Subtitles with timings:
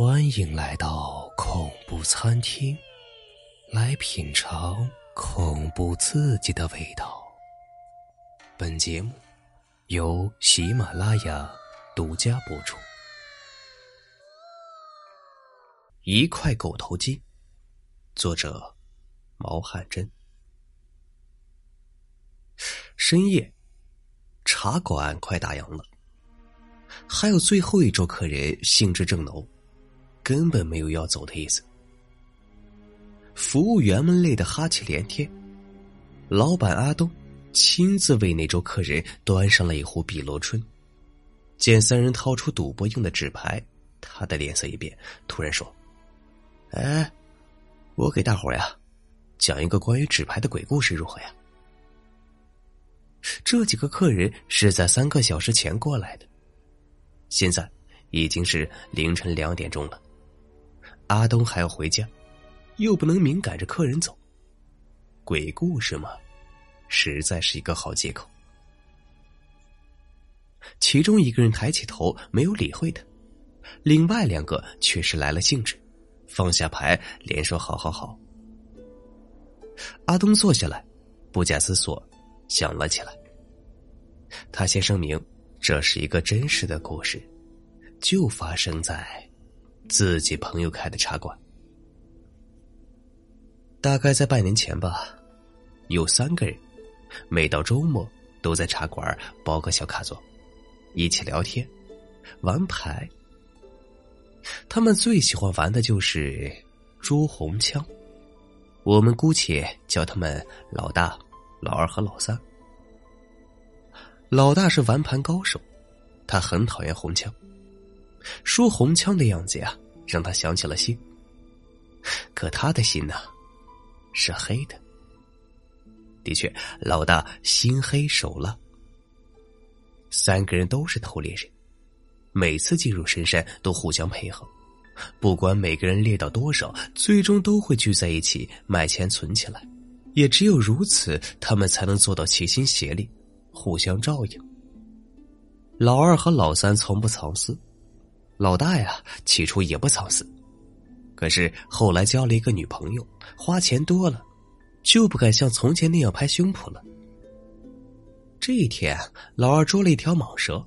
[0.00, 2.78] 欢迎来到恐怖餐厅，
[3.72, 7.20] 来品尝恐怖刺激的味道。
[8.56, 9.12] 本节目
[9.88, 11.52] 由喜马拉雅
[11.96, 12.78] 独家播出。
[16.04, 17.20] 一块狗头金，
[18.14, 18.76] 作者
[19.36, 20.08] 毛汉珍。
[22.96, 23.52] 深夜，
[24.44, 25.84] 茶馆快打烊了，
[27.08, 29.44] 还有最后一桌客人兴致正浓。
[30.28, 31.62] 根本没有要走的意思。
[33.34, 35.26] 服务员们累得哈气连天，
[36.28, 37.10] 老板阿东
[37.50, 40.62] 亲自为那桌客人端上了一壶碧螺春。
[41.56, 43.58] 见三人掏出赌博用的纸牌，
[44.02, 44.94] 他的脸色一变，
[45.26, 45.74] 突然说
[46.72, 47.10] ：“哎，
[47.94, 48.76] 我给大伙呀
[49.38, 51.34] 讲一个关于纸牌的鬼故事，如何呀？”
[53.42, 56.26] 这几个客人是在三个小时前过来的，
[57.30, 57.66] 现在
[58.10, 59.98] 已经是凌晨两点钟了。
[61.08, 62.06] 阿东还要回家，
[62.76, 64.16] 又不能明赶着客人走。
[65.24, 66.10] 鬼故事嘛，
[66.88, 68.28] 实在是一个好借口。
[70.80, 73.02] 其中一个人抬起头，没有理会他；
[73.82, 75.78] 另外两个却是来了兴致，
[76.28, 78.18] 放下牌，连说：“好好好。”
[80.06, 80.84] 阿东坐下来，
[81.32, 82.02] 不假思索，
[82.48, 83.16] 想了起来。
[84.52, 85.18] 他先声明，
[85.60, 87.22] 这是一个真实的故事，
[88.00, 89.27] 就发生在……
[89.88, 91.36] 自己朋友开的茶馆，
[93.80, 95.08] 大概在半年前吧，
[95.88, 96.54] 有三个人，
[97.28, 98.06] 每到周末
[98.42, 100.22] 都在茶馆包个小卡座，
[100.94, 101.66] 一起聊天、
[102.42, 103.08] 玩牌。
[104.68, 106.52] 他们最喜欢玩的就是
[107.00, 107.84] 捉红枪，
[108.82, 111.18] 我们姑且叫他们老大、
[111.60, 112.38] 老二和老三。
[114.28, 115.58] 老大是玩盘高手，
[116.26, 117.32] 他很讨厌红枪。
[118.44, 120.98] 说红枪的样子呀，让他想起了心。
[122.34, 123.14] 可他的心呢，
[124.12, 124.78] 是黑的。
[126.24, 128.56] 的确，老大心黑手辣。
[130.10, 131.50] 三个人都是偷猎人，
[132.32, 134.46] 每次进入深山都互相配合，
[135.20, 139.66] 不管每个人猎到多少，最终都会聚在一起卖钱存起来。
[140.14, 143.08] 也只有如此，他们才能做到齐心协力，
[143.52, 144.48] 互相照应。
[145.78, 147.56] 老二和老三从不藏私。
[148.38, 148.94] 老大呀，
[149.24, 150.24] 起初也不藏私，
[151.16, 153.04] 可是后来交了一个女朋友，
[153.36, 154.22] 花钱多了，
[154.84, 156.80] 就不敢像从前那样拍胸脯了。
[158.38, 158.96] 这一天，
[159.34, 160.64] 老二捉了一条蟒蛇，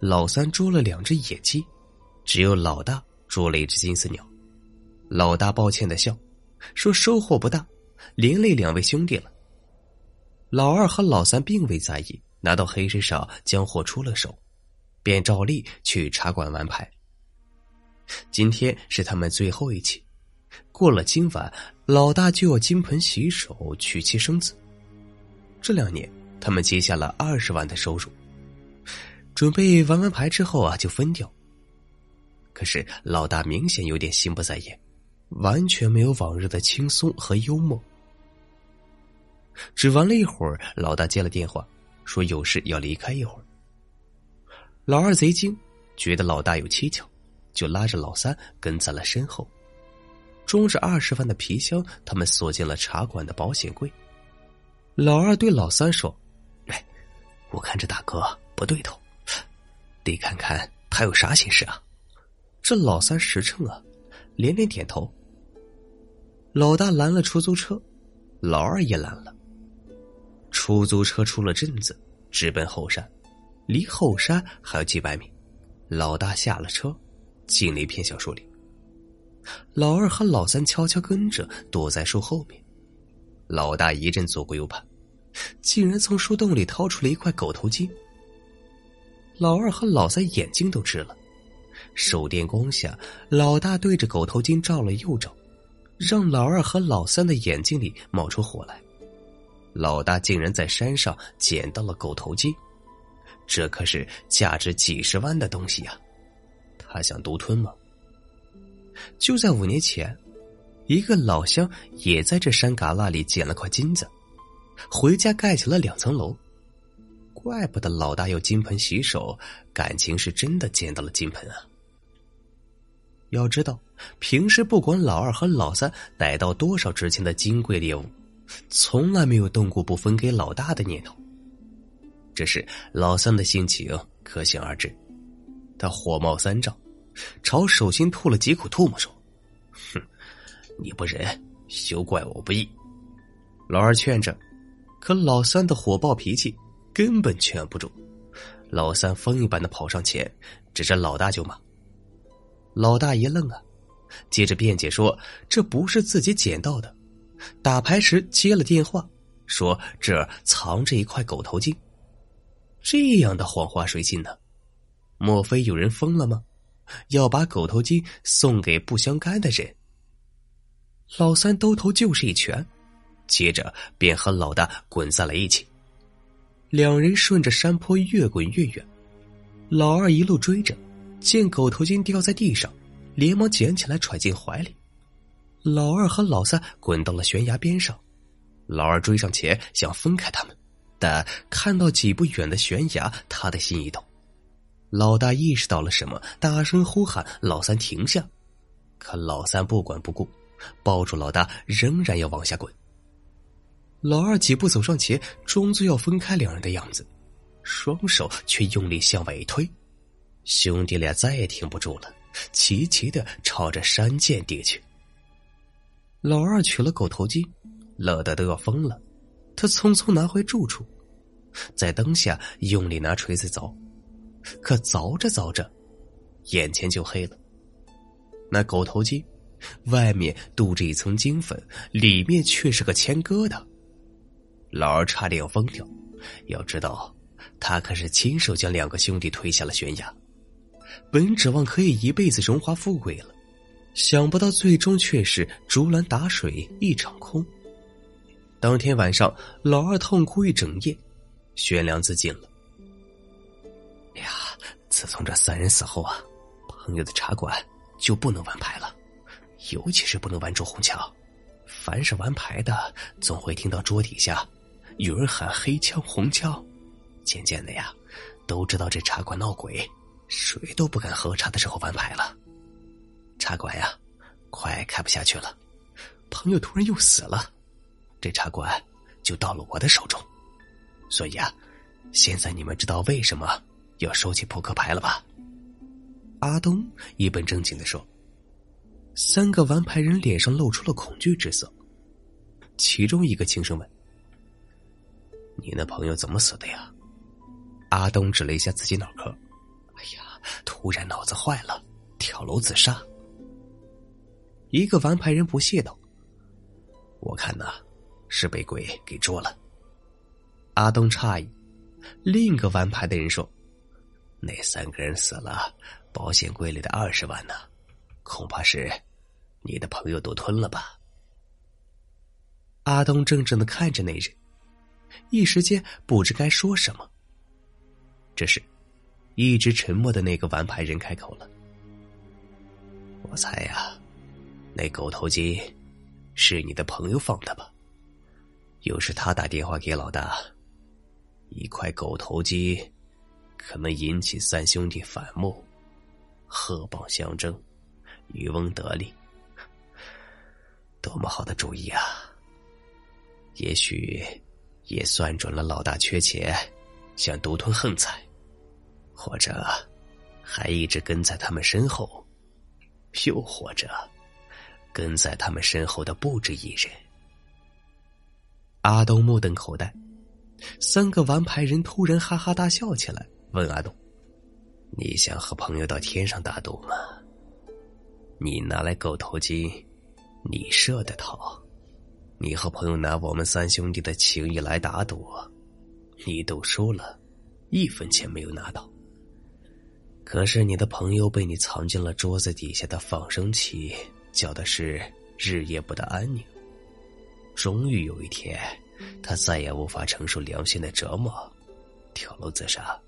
[0.00, 1.62] 老三捉了两只野鸡，
[2.24, 4.26] 只有老大捉了一只金丝鸟。
[5.10, 6.16] 老大抱歉的笑，
[6.74, 7.66] 说收获不大，
[8.14, 9.30] 连累两位兄弟了。
[10.48, 14.34] 老二和老三并未在意，拿到黑市上将货出了手，
[15.02, 16.90] 便照例去茶馆玩牌。
[18.30, 20.02] 今天是他们最后一期，
[20.72, 21.52] 过了今晚，
[21.86, 24.54] 老大就要金盆洗手，娶妻生子。
[25.62, 26.10] 这两年，
[26.40, 28.08] 他们接下了二十万的收入，
[29.34, 31.30] 准备玩完牌之后啊就分掉。
[32.52, 34.80] 可是老大明显有点心不在焉，
[35.30, 37.82] 完全没有往日的轻松和幽默。
[39.74, 41.66] 只玩了一会儿，老大接了电话，
[42.04, 43.44] 说有事要离开一会儿。
[44.84, 45.56] 老二贼精，
[45.96, 47.08] 觉得老大有蹊跷。
[47.52, 49.48] 就拉着老三跟在了身后，
[50.46, 53.90] 装着二十万的皮箱，他们锁进了茶馆的保险柜。
[54.94, 56.14] 老二对老三说
[56.66, 56.84] ：“哎，
[57.50, 58.22] 我看这大哥
[58.54, 59.00] 不对头，
[60.04, 61.80] 得看看他有啥心事啊。”
[62.62, 63.82] 这老三实诚啊，
[64.36, 65.10] 连连点头。
[66.52, 67.80] 老大拦了出租车，
[68.40, 69.34] 老二也拦了。
[70.50, 71.98] 出租车出了镇子，
[72.30, 73.08] 直奔后山，
[73.66, 75.30] 离后山还有几百米。
[75.88, 76.94] 老大下了车。
[77.50, 78.46] 进了一片小树林，
[79.74, 82.62] 老二和老三悄悄跟着，躲在树后面。
[83.48, 84.80] 老大一阵左顾右盼，
[85.60, 87.90] 竟然从树洞里掏出了一块狗头金。
[89.36, 91.16] 老二和老三眼睛都直了，
[91.94, 92.96] 手电光下，
[93.28, 95.34] 老大对着狗头金照了又照，
[95.98, 98.80] 让老二和老三的眼睛里冒出火来。
[99.72, 102.54] 老大竟然在山上捡到了狗头金，
[103.46, 105.98] 这可是价值几十万的东西呀！
[106.92, 107.72] 他想独吞吗？
[109.16, 110.14] 就在五年前，
[110.86, 114.08] 一个老乡也在这山旮旯里捡了块金子，
[114.90, 116.36] 回家盖起了两层楼。
[117.32, 119.38] 怪不得老大要金盆洗手，
[119.72, 121.56] 感情是真的捡到了金盆啊！
[123.30, 123.78] 要知道，
[124.18, 128.04] 平时不管老二和老三逮到多少值钱的金贵猎物，
[128.68, 131.14] 从来没有动过不分给老大的念头。
[132.34, 134.92] 这时，老三的心情可想而知。
[135.78, 136.76] 他火冒三丈，
[137.42, 139.12] 朝手心吐了几口唾沫，说
[139.70, 140.00] ：“哼，
[140.78, 141.26] 你不仁，
[141.68, 142.68] 休怪我不义。”
[143.68, 144.36] 老二劝着，
[145.00, 146.56] 可老三的火爆脾气
[146.92, 147.90] 根本劝不住。
[148.68, 150.30] 老三疯一般的跑上前，
[150.72, 151.58] 指着老大就骂。
[152.74, 153.60] 老大一愣啊，
[154.30, 155.18] 接着辩解说
[155.48, 156.94] ：“这不是自己捡到的，
[157.62, 159.08] 打牌时接了电话，
[159.46, 161.74] 说这儿藏着一块狗头金。”
[162.80, 164.30] 这样的谎话谁信呢？
[165.18, 166.42] 莫非有人疯了吗？
[167.08, 169.74] 要把狗头金送给不相干的人？
[171.18, 172.64] 老三兜头就是一拳，
[173.26, 175.66] 接着便和老大滚在了一起。
[176.68, 178.88] 两人顺着山坡越滚越远，
[179.68, 180.76] 老二一路追着，
[181.18, 182.72] 见狗头金掉在地上，
[183.16, 184.74] 连忙捡起来揣进怀里。
[185.62, 187.98] 老二和老三滚到了悬崖边上，
[188.66, 190.56] 老二追上前想分开他们。
[190.98, 194.04] 但看到几步远的悬崖，他的心一动。
[194.90, 198.28] 老大意识到了什么，大声呼喊：“老三停下！”
[198.98, 200.28] 可老三不管不顾，
[200.82, 202.72] 抱住老大，仍然要往下滚。
[204.00, 207.06] 老二几步走上前，装作要分开两人的样子，
[207.62, 209.68] 双手却用力向外一推。
[210.44, 212.12] 兄弟俩再也停不住了，
[212.50, 214.82] 齐齐的朝着山涧跌去。
[216.20, 217.44] 老二取了狗头金，
[217.96, 219.00] 乐得都要疯了。
[219.54, 220.84] 他匆匆拿回住处，
[221.74, 223.72] 在灯下用力拿锤子凿，
[224.60, 225.70] 可凿着凿着，
[226.46, 227.36] 眼前就黑了。
[228.50, 229.24] 那狗头金，
[229.86, 231.60] 外面镀着一层金粉，
[231.92, 233.62] 里面却是个铅疙瘩。
[234.70, 235.86] 老二差点要疯掉，
[236.46, 237.14] 要知道，
[237.58, 240.12] 他可是亲手将两个兄弟推下了悬崖，
[241.12, 243.34] 本指望可以一辈子荣华富贵了，
[243.94, 247.44] 想不到最终却是竹篮打水一场空。
[248.58, 250.96] 当天晚上，老二痛哭一整夜，
[251.54, 252.49] 悬梁自尽了。
[255.00, 256.14] 自从这三人死后啊，
[256.68, 257.58] 朋友的茶馆
[257.98, 258.94] 就不能玩牌了，
[259.70, 261.10] 尤其是不能玩捉红桥。
[261.66, 264.46] 凡是玩牌的，总会听到桌底下
[264.98, 266.62] 有人喊黑枪、红枪。
[267.24, 267.94] 渐渐的呀，
[268.46, 269.90] 都知道这茶馆闹鬼，
[270.28, 272.36] 谁都不敢喝茶的时候玩牌了。
[273.38, 273.90] 茶馆呀，
[274.50, 275.56] 快开不下去了。
[276.28, 277.50] 朋友突然又死了。
[278.20, 278.70] 这茶馆
[279.22, 280.20] 就到了我的手中，
[281.08, 281.50] 所以啊，
[282.12, 283.58] 现在你们知道为什么
[284.00, 285.24] 要收起扑克牌了吧？
[286.40, 286.86] 阿东
[287.16, 288.06] 一本正经的说。
[289.14, 291.70] 三个玩牌人脸上露出了恐惧之色，
[292.76, 293.90] 其中一个轻声问
[295.56, 296.92] ：“你那朋友怎么死的呀？”
[297.90, 299.24] 阿东指了一下自己脑壳
[299.96, 301.82] ：“哎呀，突然脑子坏了，
[302.18, 303.02] 跳楼自杀。”
[304.70, 305.98] 一个玩牌人不屑道
[307.20, 307.74] ：“我看呐。”
[308.32, 309.58] 是被鬼给捉了。
[310.74, 311.50] 阿东诧异，
[312.22, 313.50] 另一个玩牌的人说
[314.40, 315.74] ：“那三个人死了，
[316.12, 317.54] 保险柜里的二十万呢？
[318.22, 318.90] 恐怕是
[319.62, 320.98] 你的朋友都吞了吧？”
[322.84, 324.34] 阿东怔怔的看着那人，
[325.30, 327.08] 一时间不知该说什么。
[328.34, 328.62] 这时，
[329.34, 331.48] 一直沉默的那个玩牌人开口了
[333.30, 333.92] ：“我猜呀，
[334.72, 335.60] 那狗头金
[336.34, 337.70] 是你的朋友放的吧？”
[338.84, 340.34] 又是他打电话给老大，
[341.50, 342.78] 一块狗头金，
[343.62, 345.62] 可能引起三兄弟反目，
[346.46, 347.54] 鹤蚌相争，
[348.28, 349.12] 渔翁得利，
[351.02, 352.00] 多么好的主意啊！
[353.56, 354.24] 也许
[354.86, 356.56] 也算准了老大缺钱，
[357.16, 358.18] 想独吞横财，
[359.12, 359.64] 或者
[360.42, 362.26] 还一直跟在他们身后，
[363.26, 363.88] 又或者
[364.92, 366.90] 跟在他们身后的不止一人。
[368.80, 369.92] 阿东目瞪口呆，
[370.80, 373.94] 三个玩牌人突然哈哈大笑起来，问阿东
[374.96, 376.94] ：“你想和朋友到天上打赌吗？
[378.38, 379.70] 你拿来狗头金，
[380.48, 381.60] 你设的套，
[382.38, 385.26] 你和朋友拿我们三兄弟的情谊来打赌，
[386.24, 387.18] 你赌输了，
[387.70, 388.88] 一分钱没有拿到。
[390.24, 393.92] 可是你的朋友被你藏进了桌子底下的放生器，
[394.30, 395.02] 叫的是
[395.36, 396.42] 日夜不得安宁。”
[397.56, 398.58] 终于有一天，
[399.22, 401.32] 他再也无法承受良心的折磨，
[402.14, 402.98] 跳楼自杀。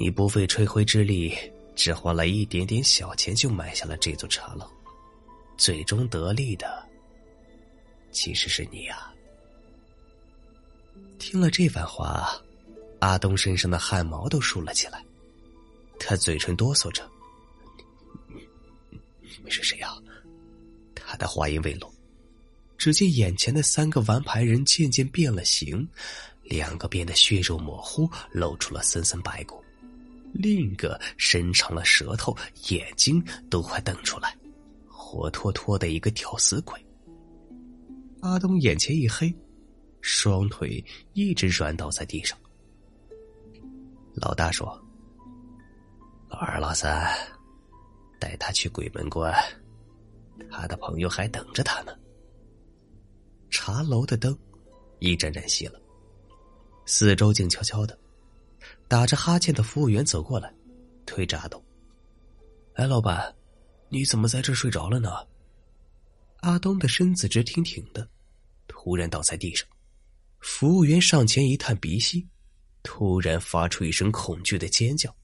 [0.00, 1.36] 你不费吹灰之力，
[1.74, 4.64] 只花了一点点小钱就买下了这座茶楼，
[5.56, 6.86] 最终得利的
[8.12, 9.12] 其实是你啊！
[11.18, 12.30] 听了这番话，
[13.00, 15.04] 阿东身上的汗毛都竖了起来，
[15.98, 17.02] 他嘴唇哆嗦着
[19.20, 19.92] ：“你们是谁呀？”
[20.94, 21.92] 他的话音未落。
[22.76, 25.88] 只见眼前的三个玩牌人渐渐变了形，
[26.44, 29.60] 两个变得血肉模糊，露出了森森白骨，
[30.32, 32.36] 另一个伸长了舌头，
[32.70, 34.36] 眼睛都快瞪出来，
[34.86, 36.78] 活脱脱的一个吊死鬼。
[38.20, 39.34] 阿东眼前一黑，
[40.00, 42.36] 双腿一直软倒在地上。
[44.14, 44.66] 老大说
[46.28, 47.14] ：“老二、老三，
[48.18, 49.32] 带他去鬼门关，
[50.50, 51.92] 他的朋友还等着他呢。”
[53.50, 54.36] 茶楼的灯
[54.98, 55.80] 一盏盏熄了，
[56.84, 57.98] 四周静悄悄的。
[58.88, 60.50] 打着哈欠的服务员走过来，
[61.04, 61.62] 推着阿东
[62.74, 63.34] ：“哎，老板，
[63.90, 65.10] 你怎么在这睡着了呢？”
[66.40, 68.08] 阿东的身子直挺挺的，
[68.66, 69.68] 突然倒在地上。
[70.40, 72.26] 服务员上前一探鼻息，
[72.82, 75.14] 突然发出一声恐惧的尖叫。